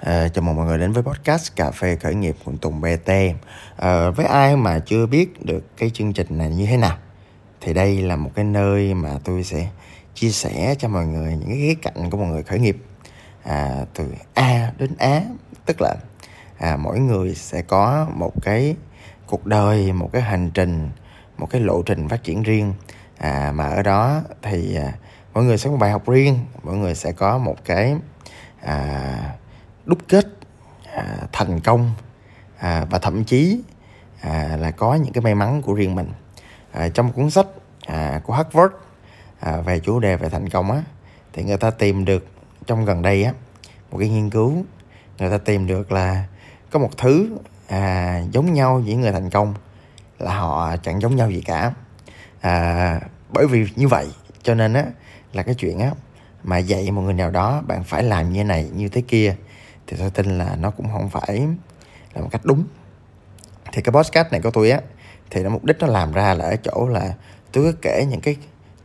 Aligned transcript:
À, 0.00 0.28
chào 0.28 0.42
mừng 0.42 0.56
mọi 0.56 0.66
người 0.66 0.78
đến 0.78 0.92
với 0.92 1.02
podcast 1.02 1.56
Cà 1.56 1.70
phê 1.70 1.96
khởi 1.96 2.14
nghiệp 2.14 2.36
của 2.44 2.52
Tùng 2.60 2.80
BT. 2.80 3.10
À, 3.76 4.10
với 4.10 4.26
ai 4.26 4.56
mà 4.56 4.78
chưa 4.78 5.06
biết 5.06 5.44
được 5.44 5.76
cái 5.76 5.90
chương 5.90 6.12
trình 6.12 6.38
này 6.38 6.50
như 6.50 6.66
thế 6.66 6.76
nào 6.76 6.96
thì 7.60 7.72
đây 7.74 8.02
là 8.02 8.16
một 8.16 8.30
cái 8.34 8.44
nơi 8.44 8.94
mà 8.94 9.10
tôi 9.24 9.44
sẽ 9.44 9.68
chia 10.14 10.30
sẻ 10.30 10.74
cho 10.78 10.88
mọi 10.88 11.06
người 11.06 11.36
những 11.36 11.48
cái 11.48 11.56
khía 11.58 11.74
cạnh 11.74 12.10
của 12.10 12.18
mọi 12.18 12.26
người 12.26 12.42
khởi 12.42 12.58
nghiệp 12.58 12.76
à, 13.42 13.84
từ 13.94 14.04
A 14.34 14.72
đến 14.78 14.90
Á 14.98 15.22
tức 15.66 15.76
là 15.80 15.94
à, 16.58 16.76
mỗi 16.76 16.98
người 16.98 17.34
sẽ 17.34 17.62
có 17.62 18.06
một 18.14 18.32
cái 18.42 18.76
cuộc 19.26 19.46
đời 19.46 19.92
một 19.92 20.10
cái 20.12 20.22
hành 20.22 20.50
trình 20.54 20.90
một 21.38 21.46
cái 21.50 21.60
lộ 21.60 21.82
trình 21.82 22.08
phát 22.08 22.22
triển 22.22 22.42
riêng 22.42 22.74
à, 23.18 23.52
mà 23.54 23.68
ở 23.68 23.82
đó 23.82 24.22
thì 24.42 24.76
à, 24.76 24.92
mỗi 25.34 25.44
người 25.44 25.58
sẽ 25.58 25.68
có 25.68 25.70
một 25.70 25.78
bài 25.80 25.90
học 25.90 26.08
riêng 26.08 26.38
mỗi 26.62 26.76
người 26.76 26.94
sẽ 26.94 27.12
có 27.12 27.38
một 27.38 27.56
cái 27.64 27.96
à, 28.60 29.34
đúc 29.86 29.98
kết 30.08 30.26
à, 30.94 31.16
thành 31.32 31.60
công 31.60 31.90
à, 32.58 32.84
và 32.90 32.98
thậm 32.98 33.24
chí 33.24 33.60
à, 34.20 34.56
là 34.60 34.70
có 34.70 34.94
những 34.94 35.12
cái 35.12 35.22
may 35.22 35.34
mắn 35.34 35.62
của 35.62 35.74
riêng 35.74 35.94
mình. 35.94 36.08
À, 36.72 36.88
trong 36.88 37.12
cuốn 37.12 37.30
sách 37.30 37.46
à, 37.86 38.20
của 38.24 38.32
Harvard 38.32 38.74
à, 39.40 39.60
về 39.60 39.80
chủ 39.80 40.00
đề 40.00 40.16
về 40.16 40.28
thành 40.28 40.48
công 40.48 40.70
á 40.70 40.82
thì 41.32 41.44
người 41.44 41.56
ta 41.56 41.70
tìm 41.70 42.04
được 42.04 42.26
trong 42.66 42.84
gần 42.84 43.02
đây 43.02 43.24
á 43.24 43.32
một 43.90 43.98
cái 43.98 44.08
nghiên 44.08 44.30
cứu 44.30 44.64
người 45.18 45.30
ta 45.30 45.38
tìm 45.38 45.66
được 45.66 45.92
là 45.92 46.24
có 46.70 46.78
một 46.78 46.90
thứ 46.98 47.36
à, 47.68 48.18
giống 48.32 48.52
nhau 48.52 48.82
với 48.86 48.94
người 48.94 49.12
thành 49.12 49.30
công 49.30 49.54
là 50.18 50.34
họ 50.34 50.76
chẳng 50.76 51.00
giống 51.00 51.16
nhau 51.16 51.30
gì 51.30 51.40
cả. 51.40 51.72
À, 52.40 53.00
bởi 53.32 53.46
vì 53.46 53.66
như 53.76 53.88
vậy 53.88 54.06
cho 54.42 54.54
nên 54.54 54.74
á 54.74 54.84
là 55.32 55.42
cái 55.42 55.54
chuyện 55.54 55.78
á 55.78 55.90
mà 56.42 56.58
dạy 56.58 56.90
một 56.90 57.02
người 57.02 57.14
nào 57.14 57.30
đó 57.30 57.62
bạn 57.66 57.84
phải 57.84 58.02
làm 58.02 58.32
như 58.32 58.44
này 58.44 58.70
như 58.74 58.88
thế 58.88 59.02
kia 59.08 59.36
thì 59.86 59.96
tôi 60.00 60.10
tin 60.10 60.38
là 60.38 60.56
nó 60.60 60.70
cũng 60.70 60.88
không 60.92 61.10
phải 61.10 61.48
là 62.14 62.20
một 62.20 62.28
cách 62.30 62.44
đúng. 62.44 62.64
Thì 63.72 63.82
cái 63.82 63.92
podcast 63.92 64.32
này 64.32 64.40
của 64.40 64.50
tôi 64.50 64.70
á 64.70 64.80
thì 65.30 65.42
nó 65.42 65.50
mục 65.50 65.64
đích 65.64 65.76
nó 65.80 65.86
làm 65.86 66.12
ra 66.12 66.34
là 66.34 66.44
ở 66.44 66.56
chỗ 66.56 66.88
là 66.88 67.14
tôi 67.52 67.64
cứ 67.64 67.78
kể 67.82 68.06
những 68.10 68.20
cái 68.20 68.36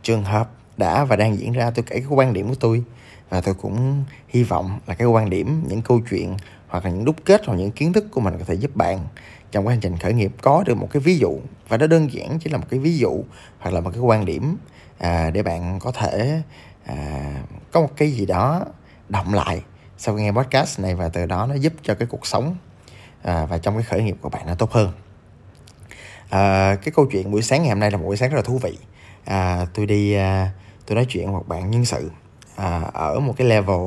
trường 0.02 0.24
hợp 0.24 0.50
đã 0.76 1.04
và 1.04 1.16
đang 1.16 1.38
diễn 1.38 1.52
ra 1.52 1.70
tôi 1.70 1.84
kể 1.88 1.96
cái 1.96 2.08
quan 2.10 2.32
điểm 2.32 2.48
của 2.48 2.54
tôi. 2.60 2.84
Và 3.28 3.40
tôi 3.40 3.54
cũng 3.54 4.04
hy 4.28 4.42
vọng 4.42 4.80
là 4.86 4.94
cái 4.94 5.08
quan 5.08 5.30
điểm 5.30 5.62
những 5.68 5.82
câu 5.82 6.00
chuyện 6.10 6.36
hoặc 6.68 6.84
là 6.84 6.90
những 6.90 7.04
đúc 7.04 7.16
kết 7.24 7.46
hoặc 7.46 7.54
những 7.54 7.70
kiến 7.70 7.92
thức 7.92 8.06
của 8.10 8.20
mình 8.20 8.34
có 8.38 8.44
thể 8.44 8.54
giúp 8.54 8.76
bạn 8.76 8.98
trong 9.50 9.66
quá 9.66 9.76
trình 9.80 9.96
khởi 9.96 10.12
nghiệp 10.12 10.32
có 10.42 10.64
được 10.66 10.74
một 10.74 10.88
cái 10.90 11.00
ví 11.00 11.18
dụ. 11.18 11.38
Và 11.68 11.76
nó 11.76 11.86
đơn 11.86 12.12
giản 12.12 12.38
chỉ 12.38 12.50
là 12.50 12.58
một 12.58 12.66
cái 12.70 12.80
ví 12.80 12.98
dụ 12.98 13.24
hoặc 13.58 13.70
là 13.70 13.80
một 13.80 13.90
cái 13.90 14.00
quan 14.00 14.24
điểm 14.24 14.56
à, 14.98 15.30
để 15.30 15.42
bạn 15.42 15.78
có 15.78 15.92
thể 15.92 16.42
à, 16.86 16.96
có 17.72 17.80
một 17.80 17.90
cái 17.96 18.10
gì 18.10 18.26
đó 18.26 18.64
động 19.08 19.34
lại 19.34 19.62
sau 20.02 20.16
khi 20.16 20.22
nghe 20.22 20.32
podcast 20.32 20.80
này 20.80 20.94
và 20.94 21.08
từ 21.08 21.26
đó 21.26 21.46
nó 21.46 21.54
giúp 21.54 21.72
cho 21.82 21.94
cái 21.94 22.08
cuộc 22.10 22.26
sống 22.26 22.56
à, 23.22 23.46
và 23.46 23.58
trong 23.58 23.74
cái 23.74 23.82
khởi 23.82 24.02
nghiệp 24.02 24.16
của 24.20 24.28
bạn 24.28 24.46
nó 24.46 24.54
tốt 24.54 24.72
hơn. 24.72 24.92
À, 26.30 26.74
cái 26.74 26.92
câu 26.96 27.06
chuyện 27.06 27.30
buổi 27.30 27.42
sáng 27.42 27.62
ngày 27.62 27.68
hôm 27.68 27.80
nay 27.80 27.90
là 27.90 27.96
một 27.96 28.04
buổi 28.04 28.16
sáng 28.16 28.30
rất 28.30 28.36
là 28.36 28.42
thú 28.42 28.58
vị. 28.58 28.78
À, 29.24 29.66
tôi 29.74 29.86
đi 29.86 30.12
à, 30.12 30.50
tôi 30.86 30.96
nói 30.96 31.06
chuyện 31.08 31.32
một 31.32 31.48
bạn 31.48 31.70
nhân 31.70 31.84
sự 31.84 32.10
à, 32.56 32.82
ở 32.92 33.20
một 33.20 33.34
cái 33.36 33.48
level 33.48 33.80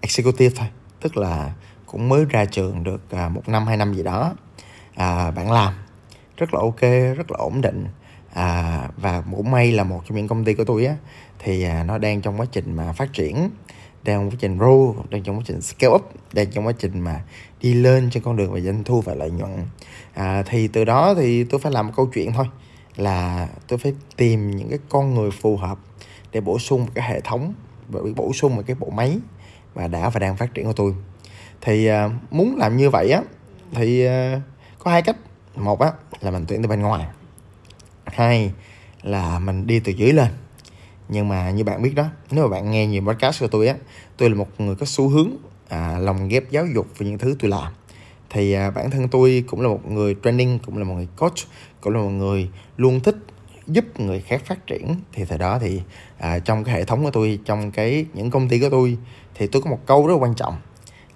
executive 0.00 0.54
thôi 0.56 0.68
tức 1.00 1.16
là 1.16 1.52
cũng 1.86 2.08
mới 2.08 2.24
ra 2.24 2.44
trường 2.44 2.84
được 2.84 3.10
à, 3.10 3.28
một 3.28 3.48
năm 3.48 3.66
hai 3.66 3.76
năm 3.76 3.94
gì 3.94 4.02
đó. 4.02 4.34
À, 4.94 5.30
bạn 5.30 5.52
làm 5.52 5.74
rất 6.36 6.54
là 6.54 6.60
ok 6.60 6.80
rất 7.16 7.30
là 7.30 7.36
ổn 7.38 7.60
định. 7.60 7.86
À, 8.34 8.88
và 8.96 9.22
cũng 9.36 9.50
may 9.50 9.72
là 9.72 9.84
một 9.84 10.02
trong 10.08 10.16
những 10.16 10.28
công 10.28 10.44
ty 10.44 10.54
của 10.54 10.64
tôi 10.64 10.86
á 10.86 10.94
thì 11.38 11.62
à, 11.62 11.84
nó 11.84 11.98
đang 11.98 12.20
trong 12.20 12.40
quá 12.40 12.46
trình 12.52 12.76
mà 12.76 12.92
phát 12.92 13.12
triển 13.12 13.50
đang 14.04 14.18
trong 14.18 14.30
quá 14.30 14.36
trình 14.40 14.58
grow 14.58 14.94
đang 15.10 15.22
trong 15.22 15.36
quá 15.36 15.42
trình 15.46 15.60
scale 15.60 15.94
up 15.94 16.12
đang 16.32 16.50
trong 16.50 16.66
quá 16.66 16.72
trình 16.78 17.00
mà 17.00 17.20
đi 17.60 17.74
lên 17.74 18.10
trên 18.10 18.22
con 18.22 18.36
đường 18.36 18.52
về 18.52 18.60
doanh 18.60 18.84
thu 18.84 19.00
và 19.00 19.14
lợi 19.14 19.30
nhuận. 19.30 19.50
À, 20.14 20.42
thì 20.46 20.68
từ 20.68 20.84
đó 20.84 21.14
thì 21.14 21.44
tôi 21.44 21.60
phải 21.60 21.72
làm 21.72 21.86
một 21.86 21.92
câu 21.96 22.06
chuyện 22.06 22.32
thôi 22.32 22.46
là 22.96 23.48
tôi 23.68 23.78
phải 23.78 23.94
tìm 24.16 24.50
những 24.50 24.68
cái 24.68 24.78
con 24.88 25.14
người 25.14 25.30
phù 25.30 25.56
hợp 25.56 25.78
để 26.32 26.40
bổ 26.40 26.58
sung 26.58 26.80
một 26.80 26.90
cái 26.94 27.08
hệ 27.08 27.20
thống 27.20 27.54
và 27.88 28.00
bổ 28.16 28.32
sung 28.32 28.56
một 28.56 28.62
cái 28.66 28.76
bộ 28.80 28.90
máy 28.90 29.18
mà 29.74 29.86
đã 29.86 30.08
và 30.08 30.20
đang 30.20 30.36
phát 30.36 30.54
triển 30.54 30.64
của 30.64 30.72
tôi. 30.72 30.94
Thì 31.60 31.86
à, 31.86 32.10
muốn 32.30 32.56
làm 32.56 32.76
như 32.76 32.90
vậy 32.90 33.10
á 33.10 33.22
thì 33.72 34.04
à, 34.04 34.40
có 34.78 34.90
hai 34.90 35.02
cách. 35.02 35.16
Một 35.56 35.80
á 35.80 35.92
là 36.20 36.30
mình 36.30 36.44
tuyển 36.48 36.62
từ 36.62 36.68
bên 36.68 36.80
ngoài. 36.80 37.06
Hai 38.04 38.52
là 39.02 39.38
mình 39.38 39.66
đi 39.66 39.80
từ 39.80 39.92
dưới 39.92 40.12
lên 40.12 40.28
nhưng 41.12 41.28
mà 41.28 41.50
như 41.50 41.64
bạn 41.64 41.82
biết 41.82 41.94
đó 41.94 42.04
nếu 42.30 42.44
mà 42.44 42.50
bạn 42.50 42.70
nghe 42.70 42.86
nhiều 42.86 43.02
podcast 43.02 43.40
của 43.40 43.48
tôi 43.48 43.68
á 43.68 43.74
tôi 44.16 44.30
là 44.30 44.36
một 44.36 44.48
người 44.58 44.74
có 44.74 44.86
xu 44.86 45.08
hướng 45.08 45.30
à, 45.68 45.98
lòng 45.98 46.28
ghép 46.28 46.50
giáo 46.50 46.66
dục 46.66 46.86
về 46.98 47.06
những 47.06 47.18
thứ 47.18 47.36
tôi 47.38 47.50
làm. 47.50 47.72
Thì 48.30 48.52
à, 48.52 48.70
bản 48.70 48.90
thân 48.90 49.08
tôi 49.08 49.44
cũng 49.46 49.60
là 49.60 49.68
một 49.68 49.90
người 49.90 50.16
training 50.24 50.58
cũng 50.66 50.78
là 50.78 50.84
một 50.84 50.94
người 50.94 51.08
coach 51.16 51.38
cũng 51.80 51.92
là 51.92 52.00
một 52.00 52.10
người 52.10 52.50
luôn 52.76 53.00
thích 53.00 53.16
giúp 53.66 54.00
người 54.00 54.20
khác 54.20 54.42
phát 54.46 54.66
triển. 54.66 54.94
Thì 55.12 55.24
thời 55.24 55.38
đó 55.38 55.58
thì 55.60 55.80
à, 56.18 56.38
trong 56.38 56.64
cái 56.64 56.74
hệ 56.74 56.84
thống 56.84 57.04
của 57.04 57.10
tôi 57.10 57.38
trong 57.44 57.70
cái 57.70 58.06
những 58.14 58.30
công 58.30 58.48
ty 58.48 58.60
của 58.60 58.68
tôi 58.70 58.98
thì 59.34 59.46
tôi 59.46 59.62
có 59.62 59.70
một 59.70 59.80
câu 59.86 60.06
rất 60.06 60.14
quan 60.14 60.34
trọng 60.34 60.56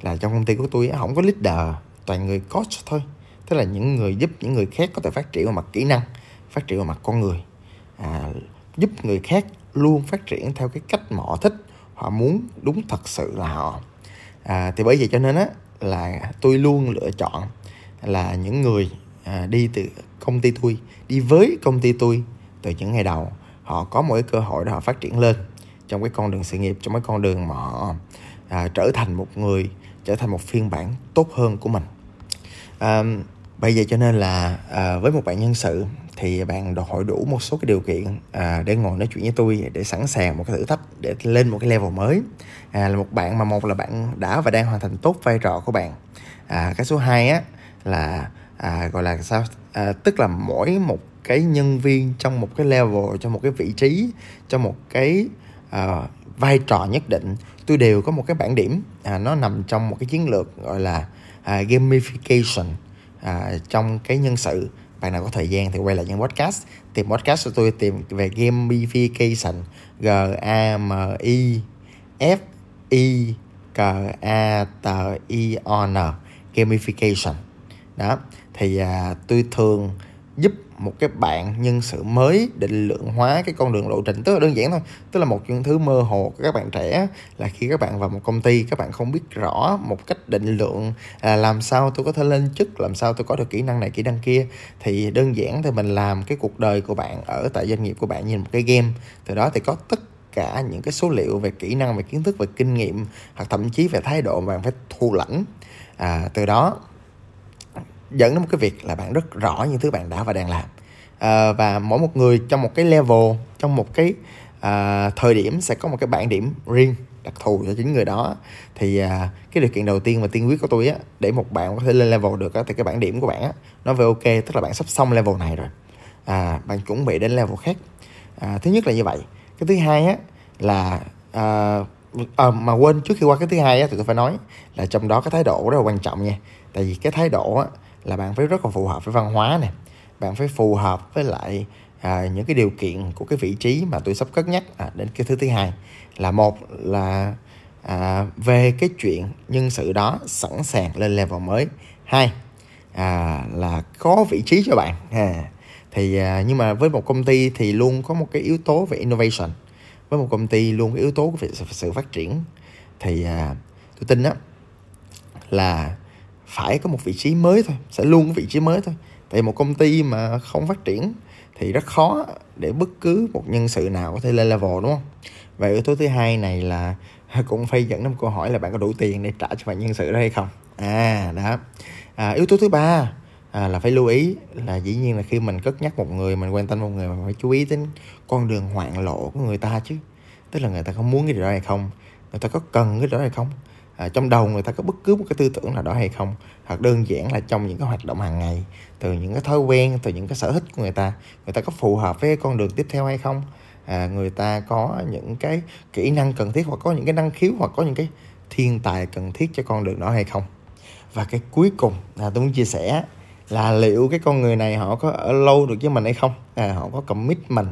là 0.03 0.16
trong 0.16 0.33
công 0.33 0.44
ty 0.44 0.54
của 0.54 0.66
tôi 0.71 0.91
không 0.99 1.15
có 1.15 1.22
leader 1.22 1.75
toàn 2.06 2.27
người 2.27 2.41
coach 2.41 2.87
thôi. 2.87 3.03
Tức 3.49 3.56
là 3.56 3.65
những 3.65 3.97
người 3.97 4.16
giúp 4.16 4.31
những 4.41 4.54
người 4.54 4.66
khác 4.66 4.91
có 4.93 5.03
thể 5.03 5.10
phát 5.10 5.33
triển 5.33 5.47
về 5.47 5.53
mặt 5.53 5.66
kỹ 5.72 5.84
năng 5.84 6.00
phát 6.50 6.66
triển 6.66 6.78
về 6.78 6.84
mặt 6.84 6.99
con 7.03 7.21
người 7.21 7.44
à, 7.99 8.31
giúp 8.77 8.91
người 9.03 9.21
khác 9.25 9.44
luôn 9.74 10.02
phát 10.02 10.26
triển 10.26 10.54
theo 10.54 10.68
cái 10.68 10.82
cách 10.88 11.12
mà 11.12 11.22
họ 11.22 11.36
thích 11.36 11.54
họ 11.94 12.10
muốn 12.10 12.40
đúng 12.62 12.82
thật 12.88 13.08
sự 13.08 13.32
là 13.36 13.48
họ. 13.48 13.80
À, 14.42 14.72
thì 14.76 14.84
bởi 14.84 14.96
vậy 14.96 15.08
cho 15.12 15.18
nên 15.18 15.36
á 15.36 15.46
là 15.80 16.32
tôi 16.40 16.58
luôn 16.58 16.90
lựa 16.90 17.10
chọn 17.10 17.42
là 18.02 18.34
những 18.34 18.62
người 18.62 18.90
à, 19.24 19.46
đi 19.46 19.68
từ 19.74 19.82
công 20.20 20.40
ty 20.40 20.50
tôi 20.50 20.78
đi 21.08 21.20
với 21.20 21.58
công 21.62 21.80
ty 21.80 21.92
tôi 21.92 22.22
từ 22.62 22.70
những 22.70 22.92
ngày 22.92 23.04
đầu. 23.04 23.32
Họ 23.62 23.84
có 23.84 24.02
một 24.02 24.14
cái 24.14 24.22
cơ 24.22 24.40
hội 24.40 24.64
để 24.64 24.72
họ 24.72 24.80
phát 24.80 25.00
triển 25.00 25.18
lên 25.18 25.36
trong 25.88 26.02
cái 26.02 26.10
con 26.10 26.30
đường 26.30 26.44
sự 26.44 26.58
nghiệp 26.58 26.78
trong 26.80 26.94
cái 26.94 27.02
con 27.06 27.22
đường 27.22 27.48
mà 27.48 27.54
họ 27.54 27.94
à, 28.48 28.68
trở 28.74 28.91
thành 28.94 29.14
một 29.14 29.28
người 29.36 29.70
trở 30.04 30.16
thành 30.16 30.30
một 30.30 30.41
phiên 30.41 30.70
bản 30.70 30.94
tốt 31.14 31.28
hơn 31.34 31.58
của 31.58 31.68
mình. 31.68 31.82
À, 32.78 33.02
bởi 33.58 33.72
vậy 33.76 33.84
cho 33.88 33.96
nên 33.96 34.14
là 34.14 34.58
à, 34.70 34.98
với 34.98 35.12
một 35.12 35.24
bạn 35.24 35.41
nhân 35.41 35.54
sự 35.54 35.84
thì 36.16 36.44
bạn 36.44 36.75
đòi 36.75 36.84
hỏi 36.88 37.04
đủ 37.04 37.26
một 37.30 37.42
số 37.42 37.56
cái 37.56 37.66
điều 37.66 37.80
kiện 37.80 38.04
à, 38.32 38.62
để 38.66 38.76
ngồi 38.76 38.98
nói 38.98 39.08
chuyện 39.14 39.25
với 39.25 39.32
tôi 39.36 39.70
để 39.72 39.84
sẵn 39.84 40.06
sàng 40.06 40.36
một 40.36 40.44
cái 40.47 40.56
thử 40.56 40.64
thách 40.64 40.80
để 41.00 41.14
lên 41.22 41.48
một 41.48 41.58
cái 41.60 41.70
level 41.70 41.91
mới. 41.91 42.22
À, 42.70 42.88
là 42.88 42.97
một 42.97 43.12
bạn 43.12 43.38
mà 43.38 43.44
một 43.44 43.64
là 43.64 43.75
bạn 43.75 44.12
đã 44.16 44.41
và 44.41 44.50
đang 44.50 44.66
hoàn 44.66 44.80
thành 44.80 44.97
tốt 44.97 45.16
vai 45.22 45.38
trò 45.38 45.62
của 45.66 45.72
bạn. 45.72 45.92
À, 46.47 46.74
cái 46.76 46.84
số 46.86 46.97
2 46.97 47.28
á 47.28 47.42
là 47.84 48.30
à, 48.56 48.88
gọi 48.92 49.03
là 49.03 49.22
sao? 49.22 49.44
À, 49.72 49.92
tức 49.92 50.20
là 50.20 50.26
mỗi 50.26 50.78
một 50.78 50.98
cái 51.24 51.42
nhân 51.42 51.78
viên 51.78 52.14
trong 52.19 52.41
một 52.41 52.48
cái 52.56 52.66
level 52.66 53.16
trong 53.20 53.32
một 53.32 53.41
cái 53.42 53.53
vị 53.53 53.72
trí 53.76 54.10
trong 54.48 54.62
một 54.62 54.76
cái 54.91 55.28
à, 55.70 56.03
vai 56.36 56.58
trò 56.58 56.84
nhất 56.84 57.08
định 57.08 57.36
tôi 57.66 57.76
đều 57.76 58.03
có 58.03 58.12
một 58.12 58.24
cái 58.26 58.34
bản 58.34 58.54
điểm. 58.54 58.82
À, 59.03 59.19
nó 59.19 59.34
nằm 59.34 59.62
trong 59.66 59.91
một 59.91 59.97
cái 60.00 60.06
chiến 60.06 60.28
lược 60.28 60.62
gọi 60.62 60.80
là 60.80 61.06
à, 61.42 61.62
gamification 61.62 62.64
à, 63.22 63.53
trong 63.69 63.98
cái 63.98 64.19
nhân 64.19 64.36
sự 64.36 64.70
bạn 65.04 65.12
nào 65.12 65.22
có 65.22 65.28
thời 65.28 65.48
gian 65.48 65.72
thì 65.72 65.78
quay 65.78 65.97
lại 65.97 66.06
những 66.09 66.20
podcast. 66.20 66.66
Tìm 66.94 67.10
podcast 67.10 67.44
cho 67.44 67.50
tôi 67.54 67.70
tìm 67.70 68.03
về 68.09 68.28
gamification 68.28 69.54
g 70.00 70.09
a 70.41 70.78
m 70.78 70.92
i 71.20 71.60
f 72.19 72.38
i 72.91 73.34
k 73.75 73.78
a 74.20 74.66
t 74.82 74.88
i 75.28 75.56
o 75.65 75.87
n 75.87 75.97
gamification. 76.54 77.34
Đó 77.97 78.19
thì 78.54 78.76
à, 78.76 79.15
tôi 79.28 79.44
thường 79.50 79.91
giúp 80.37 80.53
một 80.78 80.93
cái 80.99 81.09
bạn 81.09 81.62
nhân 81.62 81.83
sự 81.83 82.03
mới 82.03 82.49
định 82.55 82.89
lượng 82.89 83.06
hóa 83.06 83.43
cái 83.43 83.55
con 83.59 83.72
đường 83.72 83.89
lộ 83.89 84.03
trình. 84.03 84.22
Tức 84.22 84.34
là 84.34 84.41
đơn 84.41 84.56
giản 84.56 84.71
thôi 84.71 84.81
tức 85.12 85.21
là 85.21 85.27
một 85.27 85.41
những 85.49 85.62
thứ 85.62 85.78
mơ 85.78 86.00
hồ 86.00 86.33
của 86.37 86.43
các 86.43 86.55
bạn 86.55 86.71
trẻ 86.71 87.09
là 87.39 87.49
khi 87.49 87.69
các 87.69 87.81
bạn 87.81 87.99
vào 87.99 88.09
một 88.09 88.21
công 88.25 88.43
ty 88.43 88.62
các 88.62 88.78
bạn 88.78 88.93
không 88.93 89.12
biết 89.12 89.31
rõ 89.31 89.78
một 89.83 90.06
cách 90.06 90.28
định 90.28 90.56
lượng 90.56 90.93
à, 91.21 91.36
làm 91.36 91.63
sao 91.63 91.91
tôi 91.91 92.04
có 92.04 92.13
thể 92.13 92.25
lên 92.25 92.48
chức 92.54 92.81
làm 92.81 92.95
sao 92.95 93.13
tôi 93.13 93.25
có 93.25 93.36
được 93.36 93.51
kỹ 93.51 93.63
năng 93.63 93.81
này 93.81 93.91
kỹ 93.91 94.03
năng 94.03 94.19
kia. 94.19 94.47
Thì 94.81 95.10
đơn 95.10 95.36
giản 95.36 95.63
thì 95.63 95.71
mình 95.71 95.95
làm 95.95 96.22
cái 96.22 96.39
cuộc 96.41 96.60
đời 96.60 96.80
của 96.80 96.95
bạn 96.95 97.22
ở 97.27 97.48
tại 97.48 97.66
doanh 97.66 97.83
nghiệp 97.83 97.97
của 98.01 98.07
bạn 98.07 98.27
như 98.27 98.39
một 98.39 98.47
cái 98.53 98.63
game. 98.63 98.89
Từ 99.27 99.34
đó 99.34 99.51
thì 99.54 99.60
có 99.60 99.77
tất 99.89 100.01
cả 100.33 100.60
những 100.71 100.83
cái 100.83 100.92
số 100.92 101.09
liệu 101.09 101.39
về 101.39 101.51
kỹ 101.51 101.75
năng 101.75 101.97
về 101.97 102.03
kiến 102.03 102.22
thức 102.22 102.39
về 102.39 102.47
kinh 102.57 102.75
nghiệm 102.75 103.07
hoặc 103.34 103.51
thậm 103.51 103.71
chí 103.71 103.89
về 103.89 104.01
thái 104.01 104.22
độ 104.22 104.41
mà 104.41 104.53
bạn 104.53 104.63
phải 104.63 104.72
thu 104.91 105.15
lãnh. 105.15 105.45
À, 105.97 106.28
từ 106.34 106.47
đó 106.47 106.80
dẫn 108.15 108.34
đến 108.34 108.41
một 108.43 108.49
cái 108.51 108.59
việc 108.59 108.84
là 108.84 108.95
bạn 108.95 109.13
rất 109.13 109.34
rõ 109.34 109.66
những 109.71 109.78
thứ 109.78 109.91
bạn 109.91 110.11
đã 110.11 110.22
và 110.22 110.33
đang 110.33 110.51
làm. 110.51 110.65
À, 111.19 111.53
và 111.53 111.78
mỗi 111.78 111.99
một 111.99 112.16
người 112.16 112.41
trong 112.49 112.63
một 112.63 112.75
cái 112.75 112.84
level 112.84 113.33
trong 113.59 113.77
một 113.77 113.95
cái 113.95 114.15
à, 114.61 115.11
thời 115.11 115.34
điểm 115.34 115.61
sẽ 115.61 115.75
có 115.75 115.89
một 115.89 115.97
cái 116.01 116.07
bảng 116.07 116.28
điểm 116.28 116.55
riêng 116.66 116.95
đặc 117.22 117.34
thù 117.41 117.63
cho 117.66 117.75
chính 117.77 117.93
người 117.93 118.05
đó. 118.05 118.37
Thì 118.75 118.99
à, 118.99 119.28
cái 119.53 119.61
điều 119.63 119.71
kiện 119.71 119.84
đầu 119.84 120.01
tiên 120.01 120.22
và 120.22 120.28
tiên 120.33 120.49
quyết 120.49 120.61
của 120.61 120.66
tôi 120.66 120.89
á 120.89 120.97
để 121.21 121.33
một 121.33 121.53
bạn 121.53 121.77
có 121.77 121.83
thể 121.87 121.93
lên 121.93 122.11
level 122.11 122.39
được 122.39 122.55
á 122.55 122.63
thì 122.66 122.75
cái 122.75 122.84
bảng 122.84 123.01
điểm 123.01 123.21
của 123.21 123.27
bạn 123.27 123.43
á 123.43 123.53
nó 123.84 123.93
về 123.93 124.05
ok 124.05 124.25
tức 124.25 124.55
là 124.55 124.61
bạn 124.61 124.75
sắp 124.75 124.89
xong 124.89 125.13
level 125.13 125.37
này 125.37 125.57
rồi. 125.57 125.69
À, 126.25 126.61
bạn 126.65 126.81
chuẩn 126.81 127.05
bị 127.05 127.19
đến 127.19 127.37
level 127.37 127.57
khác. 127.63 127.77
À, 128.41 128.59
thứ 128.63 128.71
nhất 128.71 128.87
là 128.87 128.93
như 128.93 129.05
vậy. 129.05 129.19
Cái 129.59 129.66
thứ 129.66 129.77
hai 129.77 130.07
á 130.07 130.16
là 130.59 131.01
à, 131.33 131.78
à, 132.37 132.51
mà 132.51 132.72
quên 132.72 133.01
trước 133.01 133.15
khi 133.21 133.27
qua 133.27 133.37
cái 133.37 133.49
thứ 133.49 133.61
hai 133.61 133.81
á 133.81 133.87
thì 133.91 133.97
tôi 133.97 134.05
phải 134.05 134.15
nói 134.15 134.37
là 134.77 134.87
trong 134.87 135.09
đó 135.09 135.21
cái 135.21 135.31
thái 135.31 135.45
độ 135.45 135.69
rất 135.71 135.77
là 135.77 135.83
quan 135.83 135.99
trọng 135.99 136.25
nha. 136.25 136.39
Tại 136.72 136.84
vì 136.84 136.95
cái 136.95 137.13
thái 137.13 137.28
độ 137.28 137.55
á 137.55 137.66
là 138.04 138.16
bạn 138.16 138.34
phải 138.34 138.47
rất 138.47 138.65
là 138.65 138.71
phù 138.71 138.86
hợp 138.86 139.04
với 139.04 139.12
văn 139.12 139.33
hóa 139.33 139.59
nè. 139.62 139.71
Bạn 140.21 140.34
phải 140.34 140.48
phù 140.48 140.74
hợp 140.74 141.15
với 141.15 141.24
lại 141.24 141.66
à, 142.01 142.27
những 142.27 142.45
cái 142.45 142.54
điều 142.54 142.71
kiện 142.71 143.12
của 143.12 143.24
cái 143.24 143.36
vị 143.36 143.54
trí 143.60 143.84
mà 143.89 143.98
tôi 143.98 144.15
sắp 144.15 144.28
cất 144.33 144.48
nhắc 144.48 144.65
à, 144.77 144.91
đến 144.95 145.09
cái 145.15 145.24
thứ 145.24 145.36
thứ 145.36 145.48
hai. 145.48 145.72
Là 146.16 146.30
một 146.30 146.59
là 146.71 147.34
à, 147.83 148.27
về 148.36 148.74
cái 148.78 148.91
chuyện 148.98 149.28
nhân 149.48 149.71
sự 149.71 149.92
đó 149.92 150.21
sẵn 150.27 150.62
sàng 150.62 150.97
lên 150.97 151.16
level 151.16 151.41
mới. 151.41 151.66
Hai 152.04 152.33
à, 152.92 153.45
là 153.53 153.83
có 153.98 154.24
vị 154.30 154.42
trí 154.47 154.62
cho 154.66 154.77
bạn 154.77 154.95
à, 155.10 155.45
thì 155.92 156.16
à, 156.16 156.42
nhưng 156.47 156.59
mà 156.59 156.74
với 156.74 156.91
một 156.91 157.04
công 157.06 157.24
ty 157.24 157.51
thì 157.51 157.72
luôn 157.72 158.03
có 158.03 158.15
một 158.15 158.28
cái 158.33 158.42
yếu 158.42 158.59
tố 158.59 158.84
về 158.84 158.98
innovation. 158.98 159.51
Với 160.09 160.18
một 160.18 160.28
công 160.30 160.47
ty 160.47 160.72
luôn 160.72 160.92
có 160.92 160.98
yếu 160.98 161.10
tố 161.10 161.30
về 161.41 161.48
sự 161.71 161.92
phát 161.92 162.12
triển. 162.12 162.42
Thì 163.01 163.24
à, 163.24 163.54
tôi 164.01 164.06
tin 164.09 164.22
đó 164.22 164.30
là 165.51 165.97
phải 166.54 166.78
có 166.78 166.91
một 166.91 167.04
vị 167.04 167.12
trí 167.12 167.34
mới 167.34 167.62
thôi 167.62 167.77
sẽ 167.91 168.04
luôn 168.04 168.27
có 168.27 168.33
vị 168.33 168.47
trí 168.48 168.60
mới 168.60 168.80
thôi. 168.80 168.95
Tại 169.30 169.42
một 169.42 169.53
công 169.53 169.74
ty 169.74 170.03
mà 170.03 170.39
không 170.39 170.66
phát 170.66 170.84
triển 170.84 171.12
thì 171.59 171.72
rất 171.72 171.86
khó 171.86 172.27
để 172.56 172.72
bất 172.72 172.89
cứ 173.01 173.28
một 173.33 173.45
nhân 173.47 173.68
sự 173.68 173.89
nào 173.91 174.12
có 174.12 174.21
thể 174.21 174.33
lên 174.33 174.48
level 174.48 174.83
đúng 174.83 174.92
không? 174.92 175.03
Và 175.59 175.68
yếu 175.68 175.83
tố 175.83 175.95
thứ 175.95 176.06
hai 176.06 176.36
này 176.36 176.62
là 176.62 176.95
cũng 177.48 177.66
phải 177.66 177.84
dẫn 177.84 178.03
đến 178.03 178.12
một 178.12 178.18
câu 178.21 178.30
hỏi 178.30 178.51
là 178.51 178.59
bạn 178.59 178.72
có 178.72 178.78
đủ 178.78 178.92
tiền 178.98 179.22
để 179.22 179.33
trả 179.39 179.47
cho 179.48 179.65
bạn 179.66 179.78
nhân 179.78 179.95
sự 179.95 180.12
đó 180.12 180.18
hay 180.18 180.30
không? 180.30 180.48
À 180.77 181.33
đó. 181.36 181.59
À, 182.15 182.30
yếu 182.30 182.47
tố 182.47 182.56
thứ 182.56 182.68
ba 182.68 183.12
à, 183.51 183.68
là 183.68 183.78
phải 183.78 183.91
lưu 183.91 184.06
ý 184.06 184.36
là 184.54 184.77
dĩ 184.77 184.97
nhiên 184.97 185.16
là 185.16 185.22
khi 185.22 185.41
mình 185.41 185.60
cất 185.60 185.83
nhắc 185.83 185.98
một 185.98 186.10
người 186.10 186.36
mình 186.36 186.54
quan 186.54 186.66
tâm 186.66 186.80
một 186.80 186.89
người 186.89 187.09
mình 187.09 187.21
phải 187.24 187.34
chú 187.39 187.51
ý 187.51 187.65
đến 187.65 187.86
con 188.28 188.48
đường 188.48 188.68
hoạn 188.68 189.04
lộ 189.04 189.30
của 189.34 189.41
người 189.41 189.59
ta 189.59 189.80
chứ. 189.84 189.97
Tức 190.51 190.60
là 190.60 190.68
người 190.68 190.83
ta 190.83 190.92
có 190.92 191.03
muốn 191.03 191.24
cái 191.24 191.33
điều 191.33 191.42
đó 191.42 191.48
hay 191.48 191.60
không? 191.60 191.91
Người 192.33 192.41
ta 192.41 192.48
có 192.48 192.60
cần 192.72 192.98
cái 193.01 193.09
đó 193.09 193.18
hay 193.18 193.30
không? 193.30 193.51
À, 193.96 194.08
trong 194.08 194.28
đầu 194.28 194.48
người 194.48 194.62
ta 194.62 194.72
có 194.72 194.82
bất 194.82 194.94
cứ 195.04 195.16
một 195.16 195.24
cái 195.28 195.34
tư 195.38 195.48
tưởng 195.48 195.74
nào 195.74 195.82
đó 195.82 195.92
hay 195.92 196.08
không? 196.08 196.34
Hoặc 196.64 196.80
đơn 196.80 197.08
giản 197.08 197.32
là 197.32 197.41
trong 197.41 197.66
những 197.66 197.78
cái 197.78 197.88
hoạt 197.88 198.04
động 198.04 198.20
hàng 198.20 198.38
ngày 198.38 198.64
từ 198.98 199.12
những 199.12 199.32
cái 199.32 199.42
thói 199.42 199.58
quen 199.58 199.98
từ 200.02 200.12
những 200.12 200.28
cái 200.28 200.36
sở 200.36 200.52
thích 200.52 200.62
của 200.76 200.82
người 200.82 200.92
ta 200.92 201.12
người 201.46 201.52
ta 201.52 201.60
có 201.60 201.72
phù 201.76 201.96
hợp 201.96 202.20
với 202.20 202.36
con 202.36 202.56
đường 202.56 202.70
tiếp 202.70 202.86
theo 202.91 203.06
hay 203.06 203.18
không? 203.18 203.42
À, 203.86 204.06
người 204.06 204.30
ta 204.30 204.60
có 204.60 205.02
những 205.10 205.36
cái 205.36 205.62
kỹ 205.92 206.10
năng 206.10 206.32
cần 206.32 206.52
thiết 206.52 206.66
hoặc 206.66 206.80
có 206.84 206.92
những 206.92 207.04
cái 207.04 207.12
năng 207.12 207.30
khiếu 207.30 207.52
hoặc 207.58 207.70
có 207.76 207.82
những 207.82 207.94
cái 207.94 208.08
thiên 208.50 208.80
tài 208.80 209.06
cần 209.06 209.32
thiết 209.32 209.50
cho 209.52 209.62
con 209.62 209.84
đường 209.84 210.00
đó 210.00 210.10
hay 210.10 210.24
không? 210.24 210.42
Và 211.14 211.24
cái 211.24 211.41
cuối 211.50 211.72
cùng 211.76 211.92
là 212.16 212.30
tôi 212.30 212.44
muốn 212.44 212.52
chia 212.52 212.64
sẻ 212.64 213.04
là 213.48 213.72
liệu 213.72 214.08
cái 214.08 214.18
con 214.18 214.41
người 214.41 214.56
này 214.56 214.76
họ 214.76 214.96
có 214.96 215.10
ở 215.10 215.32
lâu 215.32 215.66
được 215.66 215.74
với 215.80 215.91
mình 215.91 216.04
hay 216.04 216.14
không? 216.14 216.34
À, 216.54 216.72
họ 216.72 216.88
có 216.92 217.00
commitment 217.00 217.68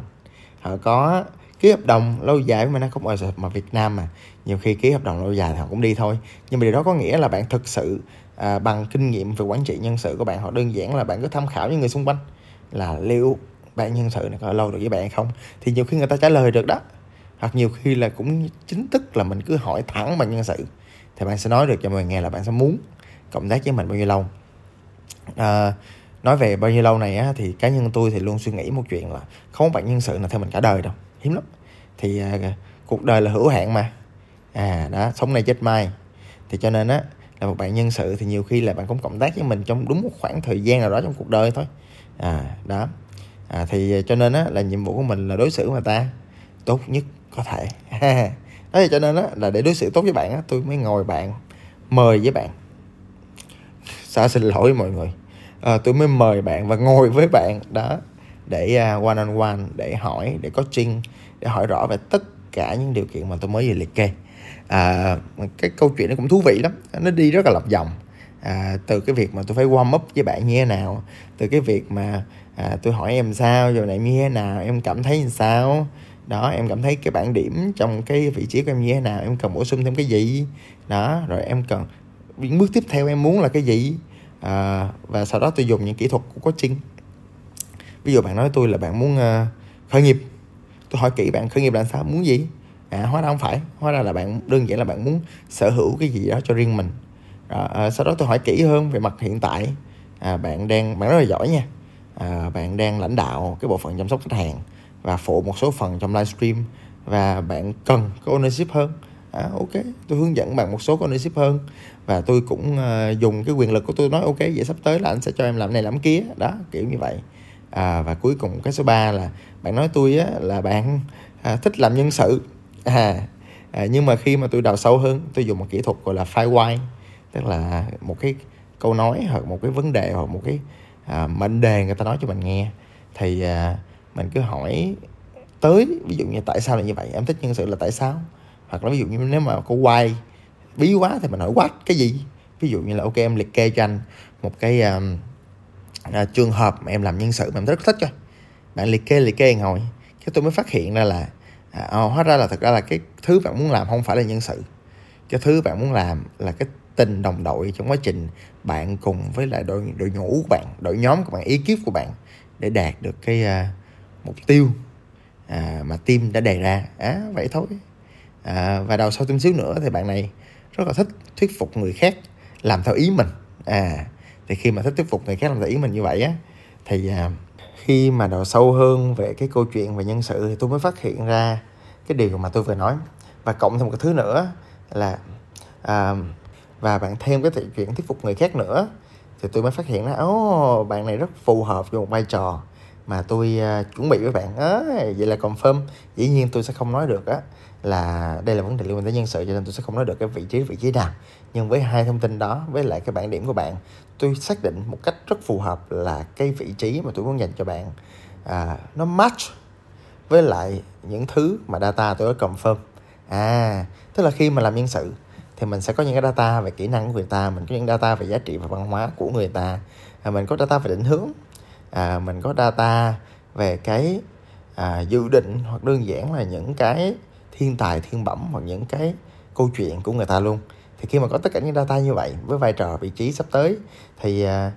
họ 0.61 0.77
có 0.77 1.25
ký 1.63 1.71
hợp 1.71 1.87
đồng 1.87 2.23
lâu 2.23 2.39
dài 2.39 2.67
với 2.67 2.81
mình 2.81 2.91
không 2.91 3.07
ở 3.07 3.17
mà 3.37 3.49
Việt 3.49 3.65
Nam 3.73 3.97
mà. 3.97 4.09
Nhiều 4.45 4.59
khi 4.59 4.75
ký 4.75 4.91
hợp 4.91 5.05
đồng 5.05 5.23
lâu 5.23 5.33
dài 5.33 5.53
thì 5.53 5.59
họ 5.59 5.67
cũng 5.71 5.81
đi 5.81 5.95
thôi. 5.95 6.19
Nhưng 6.51 6.61
mà 6.61 6.65
điều 6.65 6.73
đó 6.73 6.83
có 6.83 6.95
nghĩa 6.95 7.19
là 7.19 7.29
bạn 7.29 7.45
thực 7.51 7.69
sự 7.69 8.01
à, 8.37 8.59
bằng 8.59 8.87
kinh 8.91 9.11
nghiệm 9.11 9.33
về 9.35 9.45
quản 9.45 9.65
trị 9.65 9.79
nhân 9.79 9.99
sự 9.99 10.17
của 10.19 10.25
bạn 10.25 10.43
họ 10.43 10.51
đơn 10.51 10.75
giản 10.75 10.95
là 10.95 11.05
bạn 11.05 11.23
cứ 11.23 11.29
tham 11.29 11.47
khảo 11.47 11.71
những 11.71 11.81
người 11.81 11.89
xung 11.89 12.05
quanh 12.05 12.17
là 12.73 12.99
liệu 12.99 13.39
bạn 13.77 13.95
nhân 13.95 14.11
sự 14.11 14.29
này 14.31 14.39
có 14.41 14.53
lâu 14.53 14.71
được 14.71 14.79
với 14.79 14.89
bạn 14.89 15.01
hay 15.01 15.09
không. 15.09 15.29
Thì 15.61 15.73
nhiều 15.73 15.85
khi 15.85 15.97
người 15.97 16.07
ta 16.07 16.17
trả 16.17 16.29
lời 16.29 16.51
được 16.51 16.67
đó. 16.67 16.81
Hoặc 17.39 17.55
nhiều 17.55 17.69
khi 17.69 17.95
là 17.95 18.09
cũng 18.09 18.49
chính 18.67 18.89
thức 18.89 19.17
là 19.17 19.25
mình 19.25 19.43
cứ 19.43 19.57
hỏi 19.57 19.83
thẳng 19.89 20.19
bằng 20.19 20.31
nhân 20.31 20.45
sự. 20.45 20.67
Thì 21.17 21.27
bạn 21.27 21.39
sẽ 21.39 21.51
nói 21.51 21.67
được 21.67 21.77
cho 21.83 21.89
mọi 21.89 22.03
người 22.03 22.11
nghe 22.11 22.21
là 22.21 22.31
bạn 22.31 22.45
sẽ 22.45 22.51
muốn 22.51 22.79
cộng 23.33 23.49
tác 23.49 23.65
với 23.65 23.73
mình 23.73 23.89
bao 23.89 23.97
nhiêu 23.97 24.07
lâu. 24.07 24.27
À, 25.37 25.73
nói 26.23 26.37
về 26.37 26.57
bao 26.57 26.71
nhiêu 26.71 26.83
lâu 26.83 26.99
này 26.99 27.17
á, 27.17 27.33
thì 27.37 27.53
cá 27.53 27.69
nhân 27.69 27.91
tôi 27.91 28.11
thì 28.11 28.21
luôn 28.21 28.39
suy 28.39 28.53
nghĩ 28.53 28.71
một 28.71 28.83
chuyện 28.91 29.13
là 29.13 29.21
không 29.53 29.73
có 29.73 29.81
bạn 29.81 29.87
nhân 29.87 30.01
sự 30.01 30.19
nào 30.19 30.29
theo 30.29 30.41
mình 30.41 30.51
cả 30.51 30.61
đời 30.61 30.83
đâu 30.83 30.93
hiếm 31.23 31.35
lắm. 31.35 31.45
Thì 31.99 32.19
à, 32.19 32.39
cuộc 32.87 33.03
đời 33.03 33.21
là 33.21 33.31
hữu 33.31 33.49
hạn 33.49 33.75
mà. 33.75 33.93
À 34.53 34.89
đó 34.93 35.11
sống 35.15 35.33
này 35.33 35.43
chết 35.43 35.63
mai. 35.63 35.91
Thì 36.49 36.59
cho 36.59 36.71
nên 36.71 36.89
á 36.89 37.03
là 37.41 37.47
một 37.47 37.59
bạn 37.59 37.75
nhân 37.75 37.91
sự 37.91 38.17
thì 38.17 38.27
nhiều 38.27 38.43
khi 38.43 38.61
là 38.61 38.73
bạn 38.73 38.87
cũng 38.87 38.99
cộng 38.99 39.19
tác 39.19 39.35
với 39.35 39.45
mình 39.45 39.63
trong 39.65 39.89
đúng 39.89 40.03
một 40.03 40.11
khoảng 40.21 40.43
thời 40.43 40.61
gian 40.61 40.81
nào 40.81 40.91
đó 40.91 41.01
trong 41.01 41.15
cuộc 41.15 41.29
đời 41.29 41.51
thôi. 41.51 41.65
À 42.19 42.57
đó. 42.65 42.89
À, 43.49 43.67
thì 43.69 43.93
à, 43.93 44.01
cho 44.07 44.15
nên 44.15 44.33
á 44.33 44.47
là 44.51 44.61
nhiệm 44.61 44.85
vụ 44.85 44.97
của 44.97 45.03
mình 45.03 45.29
là 45.29 45.37
đối 45.37 45.51
xử 45.51 45.71
mà 45.71 45.81
ta 45.81 46.07
tốt 46.65 46.81
nhất 46.87 47.05
có 47.37 47.43
thể. 47.43 47.69
Đó 48.73 48.81
thì 48.81 48.89
cho 48.91 48.99
nên 48.99 49.17
á 49.17 49.23
là 49.37 49.51
để 49.51 49.63
đối 49.63 49.75
xử 49.75 49.91
tốt 49.91 50.03
với 50.03 50.13
bạn 50.13 50.33
á 50.33 50.43
tôi 50.49 50.63
mới 50.63 50.77
ngồi 50.77 51.05
bạn 51.05 51.33
mời 51.91 52.19
với 52.19 52.31
bạn. 52.31 52.49
Sao 54.05 54.29
xin 54.29 54.43
lỗi 54.43 54.75
mọi 54.75 54.91
người? 54.91 55.13
À, 55.61 55.79
tôi 55.79 55.95
mới 55.95 56.09
mời 56.09 56.43
bạn 56.43 56.69
và 56.69 56.77
ngồi 56.77 57.11
với 57.11 57.29
bạn. 57.29 57.61
Đó 57.71 57.99
để 58.53 58.77
one 58.77 59.17
on 59.17 59.39
one 59.39 59.59
để 59.77 59.97
hỏi 59.97 60.39
để 60.41 60.51
coaching 60.51 61.03
để 61.41 61.49
hỏi 61.49 61.67
rõ 61.67 61.87
về 61.87 61.97
tất 62.11 62.23
cả 62.53 62.75
những 62.75 62.95
điều 62.95 63.05
kiện 63.05 63.29
mà 63.29 63.37
tôi 63.41 63.51
mới 63.51 63.69
vừa 63.69 63.75
liệt 63.75 63.95
kê. 63.95 64.11
À, 64.69 65.17
cái 65.59 65.71
câu 65.77 65.89
chuyện 65.89 66.11
nó 66.11 66.17
cũng 66.17 66.29
thú 66.29 66.43
vị 66.45 66.59
lắm 66.63 66.73
nó 67.01 67.11
đi 67.11 67.31
rất 67.31 67.45
là 67.45 67.51
lặp 67.51 67.69
dòng 67.69 67.91
à, 68.43 68.77
từ 68.87 69.01
cái 69.01 69.15
việc 69.15 69.35
mà 69.35 69.43
tôi 69.47 69.55
phải 69.57 69.65
warm 69.65 69.95
up 69.95 70.03
với 70.15 70.25
bạn 70.25 70.47
như 70.47 70.55
thế 70.55 70.65
nào 70.65 71.03
từ 71.39 71.49
cái 71.49 71.61
việc 71.61 71.93
mà 71.93 72.25
à, 72.57 72.77
tôi 72.83 72.93
hỏi 72.93 73.13
em 73.13 73.35
sao 73.35 73.73
giờ 73.73 73.87
này 73.87 73.99
như 73.99 74.23
thế 74.23 74.29
nào 74.29 74.61
em 74.61 74.81
cảm 74.81 75.03
thấy 75.03 75.19
như 75.19 75.29
sao? 75.29 75.87
Đó 76.27 76.51
em 76.51 76.69
cảm 76.69 76.83
thấy 76.83 76.97
cái 76.97 77.11
bản 77.11 77.33
điểm 77.33 77.73
trong 77.77 78.03
cái 78.03 78.31
vị 78.31 78.47
trí 78.47 78.63
của 78.63 78.71
em 78.71 78.81
như 78.81 78.95
thế 78.95 79.01
nào 79.01 79.21
em 79.21 79.37
cần 79.37 79.55
bổ 79.55 79.65
sung 79.65 79.85
thêm 79.85 79.95
cái 79.95 80.07
gì? 80.07 80.47
Đó 80.89 81.23
rồi 81.29 81.43
em 81.43 81.65
cần 81.69 81.87
những 82.37 82.59
bước 82.59 82.71
tiếp 82.73 82.85
theo 82.89 83.07
em 83.09 83.23
muốn 83.23 83.41
là 83.41 83.49
cái 83.49 83.63
gì? 83.63 83.97
À, 84.41 84.89
và 85.09 85.25
sau 85.25 85.41
đó 85.41 85.51
tôi 85.51 85.67
dùng 85.67 85.85
những 85.85 85.95
kỹ 85.95 86.09
thuật 86.09 86.23
của 86.35 86.41
coaching 86.41 86.77
ví 88.05 88.13
dụ 88.13 88.23
bạn 88.23 88.37
nói 88.37 88.51
tôi 88.53 88.69
là 88.69 88.79
bạn 88.79 88.99
muốn 88.99 89.17
uh, 89.17 89.49
khởi 89.91 90.03
nghiệp. 90.03 90.23
Tôi 90.91 91.01
hỏi 91.01 91.11
kỹ 91.11 91.31
bạn 91.31 91.49
khởi 91.49 91.63
nghiệp 91.63 91.73
là 91.73 91.85
sao? 91.85 92.05
Muốn 92.05 92.27
gì? 92.27 92.47
À 92.91 93.07
hóa 93.07 93.21
ra 93.23 93.29
không 93.29 93.39
phải. 93.39 93.61
Hóa 93.79 93.93
ra 93.93 94.03
là 94.03 94.13
bạn 94.13 94.41
đơn 94.47 94.69
giản 94.69 94.79
là 94.79 94.85
bạn 94.85 95.05
muốn 95.05 95.21
sở 95.49 95.71
hữu 95.71 95.97
cái 95.97 96.09
gì 96.09 96.29
đó 96.29 96.41
cho 96.45 96.55
riêng 96.55 96.77
mình. 96.77 96.89
À, 97.49 97.69
à, 97.75 97.91
sau 97.91 98.05
đó 98.05 98.15
tôi 98.19 98.29
hỏi 98.29 98.39
kỹ 98.39 98.63
hơn 98.63 98.91
về 98.91 98.99
mặt 99.01 99.15
hiện 99.21 99.41
tại. 99.41 99.69
À, 100.19 100.37
bạn 100.37 100.69
đang 100.69 100.99
bạn 100.99 101.11
rất 101.11 101.17
là 101.17 101.25
giỏi 101.25 101.49
nha. 101.49 101.65
À, 102.15 102.51
bạn 102.51 102.77
đang 102.77 103.01
lãnh 103.01 103.17
đạo 103.17 103.59
cái 103.61 103.69
bộ 103.69 103.79
phận 103.79 103.99
chăm 103.99 104.09
sóc 104.09 104.21
khách 104.23 104.37
hàng 104.37 104.55
và 105.03 105.17
phụ 105.17 105.43
một 105.43 105.59
số 105.59 105.71
phần 105.71 105.99
trong 105.99 106.15
livestream 106.15 106.65
và 107.05 107.41
bạn 107.41 107.73
cần 107.85 108.11
có 108.25 108.33
ownership 108.33 108.67
hơn. 108.71 108.93
À, 109.31 109.49
ok 109.59 109.85
tôi 110.09 110.19
hướng 110.19 110.37
dẫn 110.37 110.57
bạn 110.57 110.73
một 110.73 110.83
số 110.83 110.97
có 110.97 111.07
ownership 111.07 111.31
hơn 111.35 111.59
và 112.07 112.21
tôi 112.21 112.41
cũng 112.41 112.77
uh, 112.79 113.19
dùng 113.21 113.45
cái 113.45 113.55
quyền 113.55 113.73
lực 113.73 113.87
của 113.87 113.93
tôi 113.93 114.09
nói 114.09 114.23
ok 114.23 114.39
vậy 114.39 114.65
sắp 114.65 114.77
tới 114.83 115.01
là 115.01 115.09
anh 115.11 115.23
sẽ 115.23 115.33
cho 115.37 115.45
em 115.45 115.57
làm 115.57 115.73
này 115.73 115.83
làm 115.83 115.99
kia. 115.99 116.23
Đó 116.37 116.53
kiểu 116.71 116.85
như 116.85 116.99
vậy 116.99 117.19
à, 117.73 118.03
và 118.03 118.15
cuối 118.15 118.35
cùng 118.35 118.61
cái 118.61 118.73
số 118.73 118.85
3 118.85 119.13
là 119.13 119.31
bạn 119.63 119.77
nói 119.77 119.89
tôi 119.93 120.19
á, 120.19 120.27
là 120.41 120.61
bạn 120.61 121.01
à, 121.43 121.57
thích 121.57 121.79
làm 121.79 121.95
nhân 121.95 122.11
sự. 122.11 122.41
À, 122.85 123.15
à, 123.71 123.87
nhưng 123.87 124.07
mà 124.07 124.17
khi 124.17 124.37
mà 124.37 124.47
tôi 124.47 124.63
đào 124.63 124.77
sâu 124.77 124.99
hơn 124.99 125.21
tôi 125.35 125.45
dùng 125.45 125.59
một 125.59 125.67
kỹ 125.71 125.83
thuật 125.83 125.97
gọi 126.05 126.15
là 126.15 126.25
five 126.25 126.53
why 126.53 126.79
tức 127.33 127.45
là 127.45 127.85
một 128.01 128.17
cái 128.21 128.35
câu 128.79 128.95
nói 128.95 129.27
hoặc 129.31 129.47
một 129.47 129.59
cái 129.63 129.71
vấn 129.71 129.93
đề 129.93 130.13
hoặc 130.13 130.29
một 130.29 130.41
cái 130.45 130.59
à, 131.07 131.27
mệnh 131.27 131.61
đề 131.61 131.85
người 131.85 131.95
ta 131.95 132.05
nói 132.05 132.19
cho 132.21 132.29
mình 132.29 132.41
nghe. 132.41 132.71
Thì 133.15 133.43
à, 133.43 133.79
mình 134.15 134.31
cứ 134.35 134.41
hỏi 134.41 134.95
tới 135.61 135.87
ví 136.07 136.17
dụ 136.17 136.27
như 136.27 136.41
tại 136.41 136.61
sao 136.61 136.77
là 136.77 136.83
như 136.83 136.95
vậy 136.95 137.09
em 137.13 137.25
thích 137.25 137.37
nhân 137.41 137.55
sự 137.55 137.67
là 137.67 137.77
tại 137.81 137.93
sao? 137.93 138.21
Hoặc 138.69 138.85
là 138.85 138.91
ví 138.91 138.99
dụ 138.99 139.07
như 139.07 139.19
nếu 139.19 139.41
mà 139.41 139.61
có 139.61 139.75
why 139.75 140.11
bí 140.77 140.95
quá 140.95 141.19
thì 141.23 141.29
mình 141.29 141.41
hỏi 141.41 141.53
what 141.53 141.69
cái 141.87 141.97
gì? 141.97 142.15
Ví 142.61 142.69
dụ 142.69 142.81
như 142.81 142.95
là 142.95 143.03
ok 143.03 143.15
em 143.15 143.37
liệt 143.37 143.53
kê 143.53 143.71
cho 143.71 143.85
anh 143.85 144.01
một 144.43 144.53
cái 144.61 144.83
um, 144.83 145.17
à, 146.03 146.25
trường 146.25 146.53
hợp 146.53 146.83
mà 146.83 146.93
em 146.93 147.03
làm 147.03 147.19
nhân 147.19 147.33
sự 147.33 147.51
mà 147.51 147.59
em 147.61 147.65
rất 147.65 147.85
thích 147.85 147.97
coi 148.01 148.11
bạn 148.75 148.89
liệt 148.89 149.07
kê 149.07 149.21
liệt 149.21 149.37
kê 149.37 149.55
ngồi. 149.55 149.83
Cái 150.21 150.29
tôi 150.35 150.43
mới 150.43 150.53
phát 150.53 150.69
hiện 150.69 150.95
ra 150.95 151.05
là 151.05 151.29
à, 151.71 151.81
à, 151.91 151.99
hóa 151.99 152.23
ra 152.23 152.37
là 152.37 152.47
thật 152.47 152.61
ra 152.61 152.71
là 152.71 152.81
cái 152.81 153.01
thứ 153.23 153.41
bạn 153.41 153.59
muốn 153.59 153.71
làm 153.71 153.87
không 153.89 154.03
phải 154.03 154.17
là 154.17 154.23
nhân 154.23 154.41
sự. 154.41 154.63
Cái 155.29 155.41
thứ 155.45 155.63
bạn 155.63 155.81
muốn 155.81 155.93
làm 155.93 156.25
là 156.39 156.53
cái 156.53 156.69
tình 156.97 157.23
đồng 157.23 157.45
đội 157.45 157.73
trong 157.79 157.91
quá 157.91 157.97
trình 158.03 158.29
bạn 158.65 158.97
cùng 158.97 159.33
với 159.35 159.47
lại 159.47 159.63
đội 159.63 159.93
đội 159.97 160.11
ngũ 160.11 160.31
của 160.31 160.49
bạn 160.49 160.67
đội 160.81 160.99
nhóm 160.99 161.25
của 161.25 161.31
bạn 161.31 161.45
ý 161.45 161.59
kiếp 161.59 161.79
của 161.85 161.91
bạn 161.91 162.09
để 162.59 162.71
đạt 162.71 162.95
được 163.03 163.15
cái 163.23 163.45
à, 163.45 163.73
mục 164.25 164.37
tiêu 164.47 164.69
à, 165.49 165.81
mà 165.85 165.97
team 165.97 166.33
đã 166.33 166.41
đề 166.41 166.59
ra. 166.59 166.85
À, 166.99 167.21
vậy 167.35 167.49
thôi. 167.53 167.67
À, 168.43 168.81
và 168.81 168.97
đầu 168.97 169.11
sau 169.11 169.27
thêm 169.27 169.39
xíu 169.39 169.53
nữa 169.53 169.75
thì 169.83 169.91
bạn 169.91 170.07
này 170.07 170.31
rất 170.77 170.87
là 170.87 170.93
thích 170.93 171.09
thuyết 171.37 171.51
phục 171.59 171.77
người 171.77 171.93
khác 171.93 172.15
làm 172.63 172.83
theo 172.83 172.95
ý 172.95 173.11
mình. 173.11 173.29
À 173.65 174.07
thì 174.53 174.57
khi 174.57 174.71
mà 174.71 174.83
thích 174.83 174.95
thuyết 174.97 175.11
phục 175.11 175.27
người 175.27 175.37
khác 175.37 175.49
làm 175.49 175.61
theo 175.61 175.69
ý 175.69 175.77
mình 175.77 175.93
như 175.93 176.03
vậy 176.03 176.23
á 176.23 176.33
thì 176.85 177.09
à, 177.09 177.31
khi 177.75 178.11
mà 178.11 178.27
đào 178.27 178.45
sâu 178.45 178.73
hơn 178.73 179.15
về 179.15 179.35
cái 179.35 179.49
câu 179.55 179.65
chuyện 179.65 179.97
về 179.97 180.05
nhân 180.05 180.23
sự 180.23 180.49
thì 180.49 180.57
tôi 180.59 180.71
mới 180.71 180.79
phát 180.79 181.01
hiện 181.01 181.27
ra 181.27 181.61
cái 182.09 182.17
điều 182.17 182.39
mà 182.39 182.49
tôi 182.49 182.63
vừa 182.63 182.75
nói. 182.75 182.97
Và 183.45 183.53
cộng 183.53 183.79
thêm 183.79 183.87
một 183.87 183.91
cái 183.91 183.99
thứ 184.03 184.13
nữa 184.13 184.53
là 184.91 185.19
à, 185.83 186.15
và 186.81 186.99
bạn 186.99 187.17
thêm 187.21 187.43
cái 187.43 187.51
chuyện 187.77 187.95
thuyết 187.95 188.07
phục 188.07 188.25
người 188.25 188.35
khác 188.35 188.57
nữa 188.57 188.89
thì 189.43 189.49
tôi 189.53 189.63
mới 189.63 189.73
phát 189.73 189.87
hiện 189.87 190.07
ra 190.07 190.13
ố 190.13 190.81
oh, 190.81 190.89
bạn 190.89 191.07
này 191.07 191.17
rất 191.17 191.31
phù 191.45 191.65
hợp 191.65 191.91
với 191.91 192.01
một 192.01 192.11
vai 192.11 192.25
trò 192.29 192.63
mà 193.07 193.23
tôi 193.23 193.61
uh, 193.81 193.97
chuẩn 193.97 194.09
bị 194.09 194.19
với 194.19 194.33
bạn. 194.33 194.57
Á 194.57 194.81
vậy 195.17 195.27
là 195.27 195.37
confirm. 195.37 195.81
Dĩ 196.17 196.29
nhiên 196.29 196.49
tôi 196.49 196.63
sẽ 196.63 196.73
không 196.73 196.93
nói 196.93 197.07
được 197.07 197.27
á 197.27 197.41
là 197.83 198.41
đây 198.45 198.57
là 198.57 198.63
vấn 198.63 198.77
đề 198.77 198.85
liên 198.85 198.97
quan 198.97 199.05
tới 199.05 199.13
nhân 199.13 199.27
sự 199.27 199.45
cho 199.47 199.53
nên 199.53 199.65
tôi 199.65 199.73
sẽ 199.73 199.83
không 199.83 199.95
nói 199.95 200.05
được 200.05 200.19
cái 200.19 200.29
vị 200.29 200.45
trí 200.49 200.63
vị 200.63 200.77
trí 200.77 200.93
nào. 200.93 201.09
Nhưng 201.55 201.69
với 201.69 201.81
hai 201.81 202.05
thông 202.05 202.19
tin 202.19 202.39
đó 202.39 202.65
với 202.71 202.85
lại 202.85 203.01
cái 203.01 203.13
bản 203.13 203.31
điểm 203.31 203.47
của 203.47 203.53
bạn 203.53 203.77
tôi 204.23 204.35
xác 204.35 204.63
định 204.63 204.83
một 204.87 204.99
cách 205.03 205.15
rất 205.27 205.37
phù 205.43 205.59
hợp 205.59 205.93
là 205.93 206.25
cái 206.37 206.53
vị 206.53 206.75
trí 206.79 207.01
mà 207.01 207.11
tôi 207.15 207.25
muốn 207.25 207.41
dành 207.41 207.53
cho 207.59 207.65
bạn. 207.65 207.93
À, 208.45 208.77
nó 208.95 209.05
match 209.05 209.43
với 210.29 210.43
lại 210.43 210.83
những 211.03 211.27
thứ 211.27 211.59
mà 211.67 211.79
data 211.79 212.15
tôi 212.15 212.35
đã 212.35 212.47
confirm. 212.47 212.77
À 213.29 213.87
tức 214.15 214.23
là 214.23 214.31
khi 214.31 214.51
mà 214.51 214.63
làm 214.63 214.75
nhân 214.75 214.87
sự 214.87 215.13
thì 215.57 215.67
mình 215.67 215.81
sẽ 215.81 215.93
có 215.93 216.03
những 216.03 216.13
cái 216.13 216.23
data 216.23 216.61
về 216.61 216.71
kỹ 216.71 216.89
năng 216.89 217.07
của 217.07 217.13
người 217.13 217.27
ta 217.29 217.51
mình 217.51 217.67
có 217.67 217.75
những 217.75 217.87
data 217.87 218.15
về 218.15 218.27
giá 218.27 218.39
trị 218.39 218.57
và 218.57 218.67
văn 218.67 218.87
hóa 218.87 219.11
của 219.17 219.31
người 219.31 219.49
ta. 219.49 219.79
À, 220.23 220.31
mình 220.31 220.47
có 220.47 220.57
data 220.57 220.79
về 220.79 220.89
định 220.89 221.05
hướng. 221.05 221.29
À, 221.91 222.19
mình 222.19 222.41
có 222.41 222.55
data 222.59 223.15
về 223.55 223.77
cái 223.77 224.21
à, 224.75 225.01
dự 225.01 225.29
định 225.29 225.59
hoặc 225.71 225.85
đơn 225.85 226.07
giản 226.07 226.33
là 226.33 226.43
những 226.43 226.75
cái 226.75 227.15
thiên 227.53 227.77
tài 227.77 228.01
thiên 228.01 228.25
bẩm 228.25 228.49
hoặc 228.53 228.61
những 228.61 228.85
cái 228.85 229.15
câu 229.55 229.71
chuyện 229.77 230.03
của 230.03 230.13
người 230.13 230.27
ta 230.27 230.41
luôn 230.41 230.59
thì 231.03 231.09
khi 231.09 231.19
mà 231.19 231.29
có 231.29 231.39
tất 231.39 231.53
cả 231.53 231.61
những 231.61 231.75
data 231.75 231.99
như 231.99 232.15
vậy 232.15 232.35
với 232.47 232.59
vai 232.59 232.73
trò 232.73 232.97
vị 232.97 233.11
trí 233.11 233.33
sắp 233.33 233.47
tới 233.51 233.77
thì 234.21 234.43
à, 234.43 234.73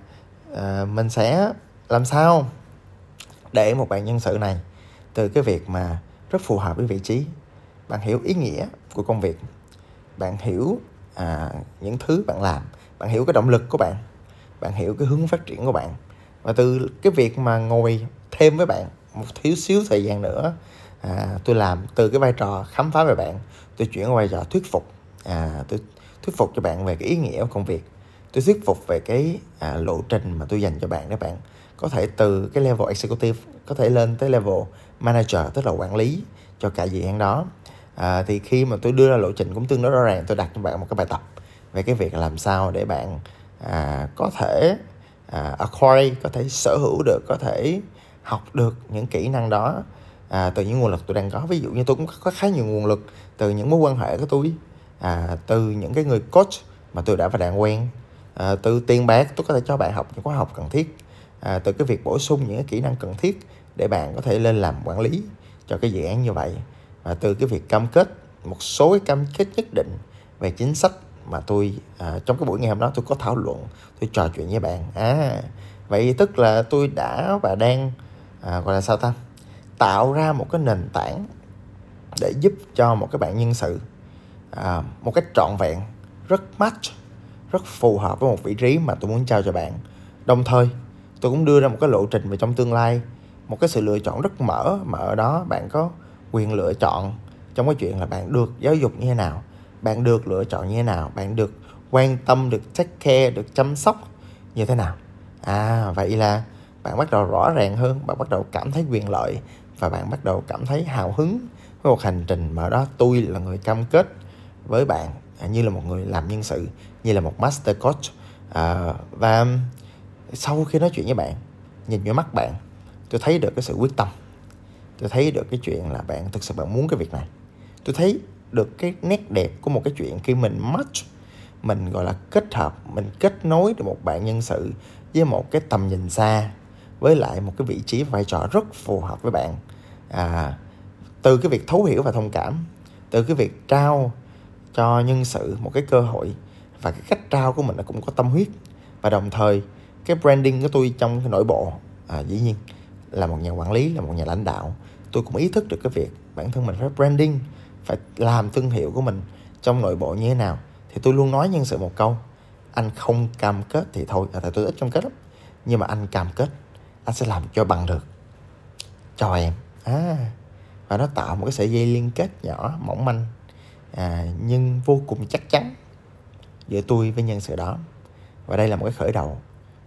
à, 0.54 0.84
mình 0.84 1.10
sẽ 1.10 1.52
làm 1.88 2.04
sao 2.04 2.46
để 3.52 3.74
một 3.74 3.88
bạn 3.88 4.04
nhân 4.04 4.20
sự 4.20 4.38
này 4.40 4.56
từ 5.14 5.28
cái 5.28 5.42
việc 5.42 5.68
mà 5.68 5.98
rất 6.30 6.42
phù 6.42 6.58
hợp 6.58 6.76
với 6.76 6.86
vị 6.86 6.98
trí 6.98 7.26
bạn 7.88 8.00
hiểu 8.00 8.20
ý 8.24 8.34
nghĩa 8.34 8.66
của 8.94 9.02
công 9.02 9.20
việc 9.20 9.38
bạn 10.16 10.36
hiểu 10.40 10.80
à, 11.14 11.50
những 11.80 11.98
thứ 11.98 12.24
bạn 12.26 12.42
làm 12.42 12.62
bạn 12.98 13.08
hiểu 13.08 13.24
cái 13.24 13.32
động 13.32 13.48
lực 13.48 13.62
của 13.68 13.78
bạn 13.78 13.96
bạn 14.60 14.72
hiểu 14.72 14.94
cái 14.98 15.08
hướng 15.08 15.26
phát 15.26 15.46
triển 15.46 15.64
của 15.64 15.72
bạn. 15.72 15.94
Và 16.42 16.52
từ 16.52 16.90
cái 17.02 17.10
việc 17.10 17.38
mà 17.38 17.58
ngồi 17.58 18.06
thêm 18.30 18.56
với 18.56 18.66
bạn 18.66 18.86
một 19.14 19.24
thiếu 19.42 19.54
xíu 19.56 19.82
thời 19.88 20.04
gian 20.04 20.22
nữa 20.22 20.54
à, 21.00 21.38
tôi 21.44 21.56
làm 21.56 21.86
từ 21.94 22.08
cái 22.08 22.18
vai 22.18 22.32
trò 22.32 22.66
khám 22.70 22.92
phá 22.92 23.04
về 23.04 23.14
bạn 23.14 23.38
tôi 23.76 23.88
chuyển 23.92 24.08
qua 24.08 24.14
vai 24.14 24.28
trò 24.28 24.44
thuyết 24.50 24.72
phục 24.72 24.95
à, 25.26 25.64
tôi 25.68 25.80
thuyết 26.22 26.36
phục 26.36 26.52
cho 26.56 26.62
bạn 26.62 26.84
về 26.84 26.96
cái 26.96 27.08
ý 27.08 27.16
nghĩa 27.16 27.40
của 27.40 27.48
công 27.50 27.64
việc. 27.64 27.84
Tôi 28.32 28.42
thuyết 28.42 28.66
phục 28.66 28.86
về 28.86 29.00
cái 29.00 29.38
à, 29.58 29.76
lộ 29.76 30.00
trình 30.08 30.38
mà 30.38 30.46
tôi 30.48 30.60
dành 30.60 30.78
cho 30.80 30.88
bạn 30.88 31.08
để 31.08 31.16
bạn. 31.16 31.36
Có 31.76 31.88
thể 31.88 32.06
từ 32.06 32.50
cái 32.54 32.64
level 32.64 32.88
executive 32.88 33.38
có 33.66 33.74
thể 33.74 33.88
lên 33.88 34.16
tới 34.16 34.30
level 34.30 34.62
manager 35.00 35.40
tức 35.54 35.66
là 35.66 35.72
quản 35.72 35.96
lý 35.96 36.22
cho 36.58 36.70
cả 36.70 36.84
dự 36.84 37.02
án 37.02 37.18
đó. 37.18 37.46
À, 37.94 38.22
thì 38.22 38.38
khi 38.38 38.64
mà 38.64 38.76
tôi 38.82 38.92
đưa 38.92 39.10
ra 39.10 39.16
lộ 39.16 39.32
trình 39.32 39.54
cũng 39.54 39.66
tương 39.66 39.82
đối 39.82 39.92
rõ 39.92 40.02
ràng 40.02 40.24
tôi 40.26 40.36
đặt 40.36 40.50
cho 40.54 40.60
bạn 40.60 40.80
một 40.80 40.86
cái 40.90 40.94
bài 40.94 41.06
tập 41.10 41.22
về 41.72 41.82
cái 41.82 41.94
việc 41.94 42.14
làm 42.14 42.38
sao 42.38 42.70
để 42.70 42.84
bạn 42.84 43.20
à, 43.64 44.08
có 44.16 44.30
thể 44.38 44.76
à, 45.26 45.56
acquire 45.58 46.14
có 46.22 46.28
thể 46.28 46.48
sở 46.48 46.76
hữu 46.80 47.02
được 47.02 47.20
có 47.28 47.36
thể 47.36 47.80
học 48.22 48.54
được 48.54 48.74
những 48.88 49.06
kỹ 49.06 49.28
năng 49.28 49.50
đó 49.50 49.82
à, 50.28 50.50
từ 50.50 50.62
những 50.62 50.80
nguồn 50.80 50.90
lực 50.90 51.00
tôi 51.06 51.14
đang 51.14 51.30
có. 51.30 51.40
Ví 51.40 51.60
dụ 51.60 51.70
như 51.70 51.84
tôi 51.84 51.96
cũng 51.96 52.06
có 52.20 52.30
khá 52.30 52.48
nhiều 52.48 52.64
nguồn 52.64 52.86
lực 52.86 53.06
từ 53.36 53.50
những 53.50 53.70
mối 53.70 53.80
quan 53.80 53.98
hệ 53.98 54.18
của 54.18 54.26
tôi 54.26 54.52
à, 55.00 55.36
từ 55.46 55.70
những 55.70 55.94
cái 55.94 56.04
người 56.04 56.20
coach 56.20 56.52
mà 56.94 57.02
tôi 57.02 57.16
đã 57.16 57.28
và 57.28 57.38
đang 57.38 57.60
quen. 57.60 57.88
À, 58.34 58.54
từ 58.62 58.80
tiền 58.80 59.06
bạc 59.06 59.32
tôi 59.36 59.44
có 59.48 59.54
thể 59.54 59.60
cho 59.66 59.76
bạn 59.76 59.92
học 59.92 60.08
những 60.14 60.22
khóa 60.24 60.36
học 60.36 60.52
cần 60.54 60.68
thiết. 60.70 60.96
À, 61.40 61.58
từ 61.58 61.72
cái 61.72 61.86
việc 61.86 62.04
bổ 62.04 62.18
sung 62.18 62.40
những 62.46 62.56
cái 62.56 62.64
kỹ 62.68 62.80
năng 62.80 62.96
cần 62.96 63.14
thiết 63.18 63.40
để 63.76 63.88
bạn 63.88 64.12
có 64.14 64.20
thể 64.20 64.38
lên 64.38 64.56
làm 64.56 64.74
quản 64.84 65.00
lý 65.00 65.22
cho 65.66 65.78
cái 65.78 65.92
dự 65.92 66.04
án 66.04 66.22
như 66.22 66.32
vậy. 66.32 66.52
Và 67.02 67.14
từ 67.14 67.34
cái 67.34 67.48
việc 67.48 67.68
cam 67.68 67.86
kết 67.86 68.08
một 68.44 68.62
số 68.62 68.90
cái 68.90 69.00
cam 69.00 69.26
kết 69.38 69.48
nhất 69.56 69.66
định 69.74 69.98
về 70.38 70.50
chính 70.50 70.74
sách 70.74 70.92
mà 71.26 71.40
tôi 71.40 71.74
à, 71.98 72.18
trong 72.26 72.38
cái 72.38 72.46
buổi 72.46 72.60
ngày 72.60 72.68
hôm 72.68 72.78
đó 72.78 72.92
tôi 72.94 73.04
có 73.08 73.14
thảo 73.14 73.36
luận 73.36 73.66
tôi 74.00 74.10
trò 74.12 74.28
chuyện 74.28 74.48
với 74.48 74.60
bạn. 74.60 74.84
À 74.94 75.42
vậy 75.88 76.14
tức 76.18 76.38
là 76.38 76.62
tôi 76.62 76.88
đã 76.88 77.38
và 77.42 77.54
đang 77.54 77.92
à, 78.40 78.60
gọi 78.60 78.74
là 78.74 78.80
sao 78.80 78.96
ta? 78.96 79.12
Tạo 79.78 80.12
ra 80.12 80.32
một 80.32 80.46
cái 80.50 80.60
nền 80.60 80.88
tảng 80.92 81.26
để 82.20 82.32
giúp 82.40 82.52
cho 82.74 82.94
một 82.94 83.08
cái 83.12 83.18
bạn 83.18 83.38
nhân 83.38 83.54
sự 83.54 83.80
à, 84.56 84.82
một 85.02 85.14
cách 85.14 85.24
trọn 85.34 85.56
vẹn 85.58 85.80
rất 86.28 86.42
match 86.58 86.92
rất 87.52 87.64
phù 87.64 87.98
hợp 87.98 88.20
với 88.20 88.30
một 88.30 88.42
vị 88.42 88.54
trí 88.54 88.78
mà 88.78 88.94
tôi 88.94 89.10
muốn 89.10 89.26
trao 89.26 89.42
cho 89.42 89.52
bạn. 89.52 89.72
Đồng 90.26 90.44
thời 90.44 90.68
tôi 91.20 91.32
cũng 91.32 91.44
đưa 91.44 91.60
ra 91.60 91.68
một 91.68 91.76
cái 91.80 91.90
lộ 91.90 92.06
trình 92.06 92.30
về 92.30 92.36
trong 92.36 92.54
tương 92.54 92.72
lai 92.72 93.00
một 93.48 93.60
cái 93.60 93.68
sự 93.68 93.80
lựa 93.80 93.98
chọn 93.98 94.20
rất 94.20 94.40
mở 94.40 94.78
mà 94.84 94.98
ở 94.98 95.14
đó 95.14 95.44
bạn 95.48 95.68
có 95.68 95.90
quyền 96.32 96.54
lựa 96.54 96.74
chọn 96.74 97.14
trong 97.54 97.66
cái 97.66 97.74
chuyện 97.74 98.00
là 98.00 98.06
bạn 98.06 98.32
được 98.32 98.52
giáo 98.60 98.74
dục 98.74 98.92
như 98.98 99.06
thế 99.06 99.14
nào 99.14 99.42
bạn 99.82 100.04
được 100.04 100.28
lựa 100.28 100.44
chọn 100.44 100.68
như 100.68 100.76
thế 100.76 100.82
nào 100.82 101.12
bạn 101.14 101.36
được 101.36 101.52
quan 101.90 102.18
tâm 102.26 102.50
được 102.50 102.74
take 102.74 102.90
care 103.00 103.30
được 103.30 103.54
chăm 103.54 103.76
sóc 103.76 104.08
như 104.54 104.64
thế 104.64 104.74
nào. 104.74 104.94
À 105.42 105.90
vậy 105.94 106.16
là 106.16 106.42
bạn 106.82 106.98
bắt 106.98 107.10
đầu 107.10 107.24
rõ 107.24 107.50
ràng 107.50 107.76
hơn 107.76 108.00
bạn 108.06 108.18
bắt 108.18 108.30
đầu 108.30 108.46
cảm 108.52 108.72
thấy 108.72 108.84
quyền 108.90 109.08
lợi 109.08 109.40
và 109.78 109.88
bạn 109.88 110.10
bắt 110.10 110.24
đầu 110.24 110.42
cảm 110.46 110.66
thấy 110.66 110.84
hào 110.84 111.14
hứng 111.16 111.38
với 111.82 111.90
một 111.90 112.00
hành 112.00 112.24
trình 112.26 112.52
mà 112.52 112.68
đó 112.68 112.86
tôi 112.98 113.22
là 113.22 113.38
người 113.38 113.58
cam 113.58 113.84
kết 113.84 114.06
với 114.68 114.84
bạn 114.84 115.10
à, 115.40 115.46
như 115.46 115.62
là 115.62 115.70
một 115.70 115.86
người 115.86 116.06
làm 116.06 116.28
nhân 116.28 116.42
sự 116.42 116.68
như 117.04 117.12
là 117.12 117.20
một 117.20 117.40
master 117.40 117.76
coach. 117.78 118.04
À, 118.52 118.94
và 119.10 119.46
sau 120.32 120.64
khi 120.64 120.78
nói 120.78 120.90
chuyện 120.92 121.06
với 121.06 121.14
bạn 121.14 121.34
nhìn 121.88 122.00
vào 122.04 122.14
mắt 122.14 122.34
bạn 122.34 122.54
tôi 123.10 123.20
thấy 123.24 123.38
được 123.38 123.50
cái 123.56 123.62
sự 123.62 123.74
quyết 123.74 123.96
tâm. 123.96 124.08
Tôi 124.98 125.08
thấy 125.08 125.30
được 125.30 125.46
cái 125.50 125.60
chuyện 125.62 125.90
là 125.90 126.02
bạn 126.02 126.30
thực 126.32 126.44
sự 126.44 126.54
bạn 126.54 126.74
muốn 126.74 126.88
cái 126.88 126.98
việc 126.98 127.12
này. 127.12 127.26
Tôi 127.84 127.94
thấy 127.94 128.20
được 128.52 128.78
cái 128.78 128.94
nét 129.02 129.30
đẹp 129.30 129.50
của 129.60 129.70
một 129.70 129.82
cái 129.84 129.94
chuyện 129.96 130.18
khi 130.18 130.34
mình 130.34 130.58
match 130.62 131.04
mình 131.62 131.90
gọi 131.90 132.04
là 132.04 132.14
kết 132.30 132.54
hợp 132.54 132.78
mình 132.94 133.10
kết 133.20 133.44
nối 133.44 133.74
được 133.74 133.84
một 133.84 133.96
bạn 134.04 134.24
nhân 134.24 134.42
sự 134.42 134.72
với 135.14 135.24
một 135.24 135.50
cái 135.50 135.62
tầm 135.68 135.88
nhìn 135.88 136.10
xa 136.10 136.50
với 137.00 137.16
lại 137.16 137.40
một 137.40 137.52
cái 137.58 137.66
vị 137.66 137.80
trí 137.86 138.02
vai 138.02 138.24
trò 138.24 138.48
rất 138.52 138.74
phù 138.74 139.00
hợp 139.00 139.22
với 139.22 139.32
bạn. 139.32 139.54
À, 140.08 140.58
từ 141.22 141.36
cái 141.36 141.50
việc 141.50 141.66
thấu 141.66 141.84
hiểu 141.84 142.02
và 142.02 142.12
thông 142.12 142.30
cảm 142.30 142.64
từ 143.10 143.22
cái 143.22 143.36
việc 143.36 143.68
trao 143.68 144.12
cho 144.76 145.00
nhân 145.00 145.24
sự 145.24 145.56
một 145.60 145.70
cái 145.74 145.82
cơ 145.82 146.00
hội 146.00 146.34
và 146.82 146.90
cái 146.90 147.00
cách 147.08 147.30
trao 147.30 147.52
của 147.52 147.62
mình 147.62 147.76
nó 147.76 147.82
cũng 147.82 148.00
có 148.02 148.12
tâm 148.16 148.28
huyết. 148.28 148.48
Và 149.02 149.10
đồng 149.10 149.30
thời 149.30 149.62
cái 150.04 150.16
branding 150.16 150.62
của 150.62 150.68
tôi 150.68 150.94
trong 150.98 151.20
cái 151.20 151.28
nội 151.28 151.44
bộ 151.44 151.72
à, 152.08 152.20
dĩ 152.20 152.40
nhiên 152.40 152.54
là 153.10 153.26
một 153.26 153.36
nhà 153.36 153.50
quản 153.50 153.72
lý 153.72 153.94
là 153.94 154.00
một 154.00 154.12
nhà 154.12 154.24
lãnh 154.24 154.44
đạo 154.44 154.74
tôi 155.12 155.22
cũng 155.22 155.36
ý 155.36 155.48
thức 155.48 155.68
được 155.68 155.76
cái 155.82 155.90
việc 155.94 156.10
bản 156.34 156.50
thân 156.50 156.66
mình 156.66 156.76
phải 156.80 156.88
branding 156.88 157.40
phải 157.84 157.96
làm 158.16 158.50
thương 158.50 158.70
hiệu 158.70 158.90
của 158.94 159.00
mình 159.00 159.22
trong 159.62 159.82
nội 159.82 159.96
bộ 159.96 160.14
như 160.14 160.28
thế 160.28 160.34
nào. 160.34 160.58
Thì 160.94 161.00
tôi 161.02 161.14
luôn 161.14 161.30
nói 161.30 161.48
nhân 161.48 161.64
sự 161.64 161.78
một 161.78 161.92
câu 161.96 162.16
anh 162.74 162.90
không 162.96 163.28
cam 163.38 163.62
kết 163.62 163.84
thì 163.92 164.04
thôi. 164.08 164.26
Tại 164.32 164.50
tôi 164.54 164.64
ít 164.64 164.74
cam 164.80 164.90
kết 164.90 165.04
lắm 165.04 165.12
nhưng 165.64 165.80
mà 165.80 165.86
anh 165.86 166.06
cam 166.06 166.26
kết 166.36 166.48
anh 167.04 167.14
sẽ 167.14 167.26
làm 167.26 167.42
cho 167.52 167.64
bằng 167.64 167.86
được. 167.86 168.04
Cho 169.16 169.34
em. 169.34 169.52
À 169.84 170.16
và 170.88 170.96
nó 170.96 171.06
tạo 171.06 171.36
một 171.36 171.44
cái 171.44 171.52
sợi 171.52 171.70
dây 171.70 171.86
liên 171.86 172.10
kết 172.14 172.44
nhỏ 172.44 172.78
mỏng 172.80 173.04
manh 173.04 173.26
à, 173.96 174.24
nhưng 174.46 174.80
vô 174.84 175.00
cùng 175.06 175.26
chắc 175.26 175.50
chắn 175.50 175.74
giữa 176.68 176.80
tôi 176.80 177.10
với 177.10 177.24
nhân 177.24 177.40
sự 177.40 177.56
đó. 177.56 177.78
Và 178.46 178.56
đây 178.56 178.68
là 178.68 178.76
một 178.76 178.84
cái 178.84 178.92
khởi 178.92 179.12
đầu 179.12 179.38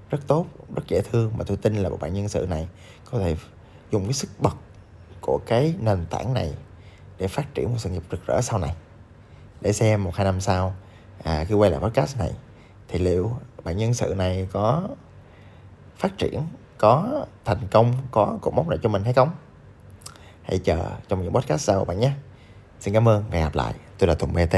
rất 0.10 0.28
tốt 0.28 0.46
rất 0.76 0.84
dễ 0.88 1.02
thương 1.02 1.32
mà 1.38 1.44
tôi 1.48 1.58
tin 1.58 1.76
là 1.76 1.90
một 1.90 1.98
bạn 2.00 2.14
nhân 2.14 2.30
sự 2.30 2.46
này 2.50 2.68
có 3.12 3.20
thể 3.20 3.36
dùng 3.92 4.04
cái 4.04 4.14
sức 4.14 4.30
bật 4.40 4.56
của 5.22 5.40
cái 5.46 5.76
nền 5.80 6.06
tảng 6.10 6.34
này 6.34 6.54
để 7.18 7.28
phát 7.28 7.54
triển 7.54 7.72
một 7.72 7.78
sự 7.78 7.90
nghiệp 7.90 8.04
rực 8.12 8.28
rỡ 8.28 8.42
sau 8.42 8.60
này. 8.60 8.76
Để 9.62 9.74
xem 9.74 10.04
một 10.04 10.16
hai 10.16 10.26
năm 10.26 10.42
sau 10.42 10.76
à, 11.24 11.44
khi 11.44 11.56
quay 11.56 11.72
lại 11.72 11.80
podcast 11.80 12.20
này 12.20 12.32
thì 12.88 13.00
liệu 13.00 13.32
bạn 13.64 13.78
nhân 13.78 13.94
sự 13.94 14.14
này 14.18 14.48
có 14.52 14.88
phát 15.98 16.18
triển 16.18 16.42
có 16.78 17.26
thành 17.46 17.68
công 17.72 17.94
có 18.12 18.38
cột 18.42 18.54
mốc 18.54 18.68
này 18.68 18.80
cho 18.84 18.90
mình 18.90 19.04
hay 19.04 19.14
không? 19.14 19.30
Hãy 20.44 20.60
chờ 20.60 20.86
trong 21.08 21.24
những 21.24 21.34
podcast 21.34 21.62
sau 21.62 21.86
bạn 21.86 22.00
nhé. 22.00 22.12
Xin 22.80 22.94
cảm 22.94 23.08
ơn 23.08 23.24
và 23.30 23.38
hẹn 23.38 23.44
gặp 23.44 23.56
lại 23.56 23.89
tôi 24.00 24.08
là 24.08 24.16
tùng 24.16 24.34
bt 24.34 24.56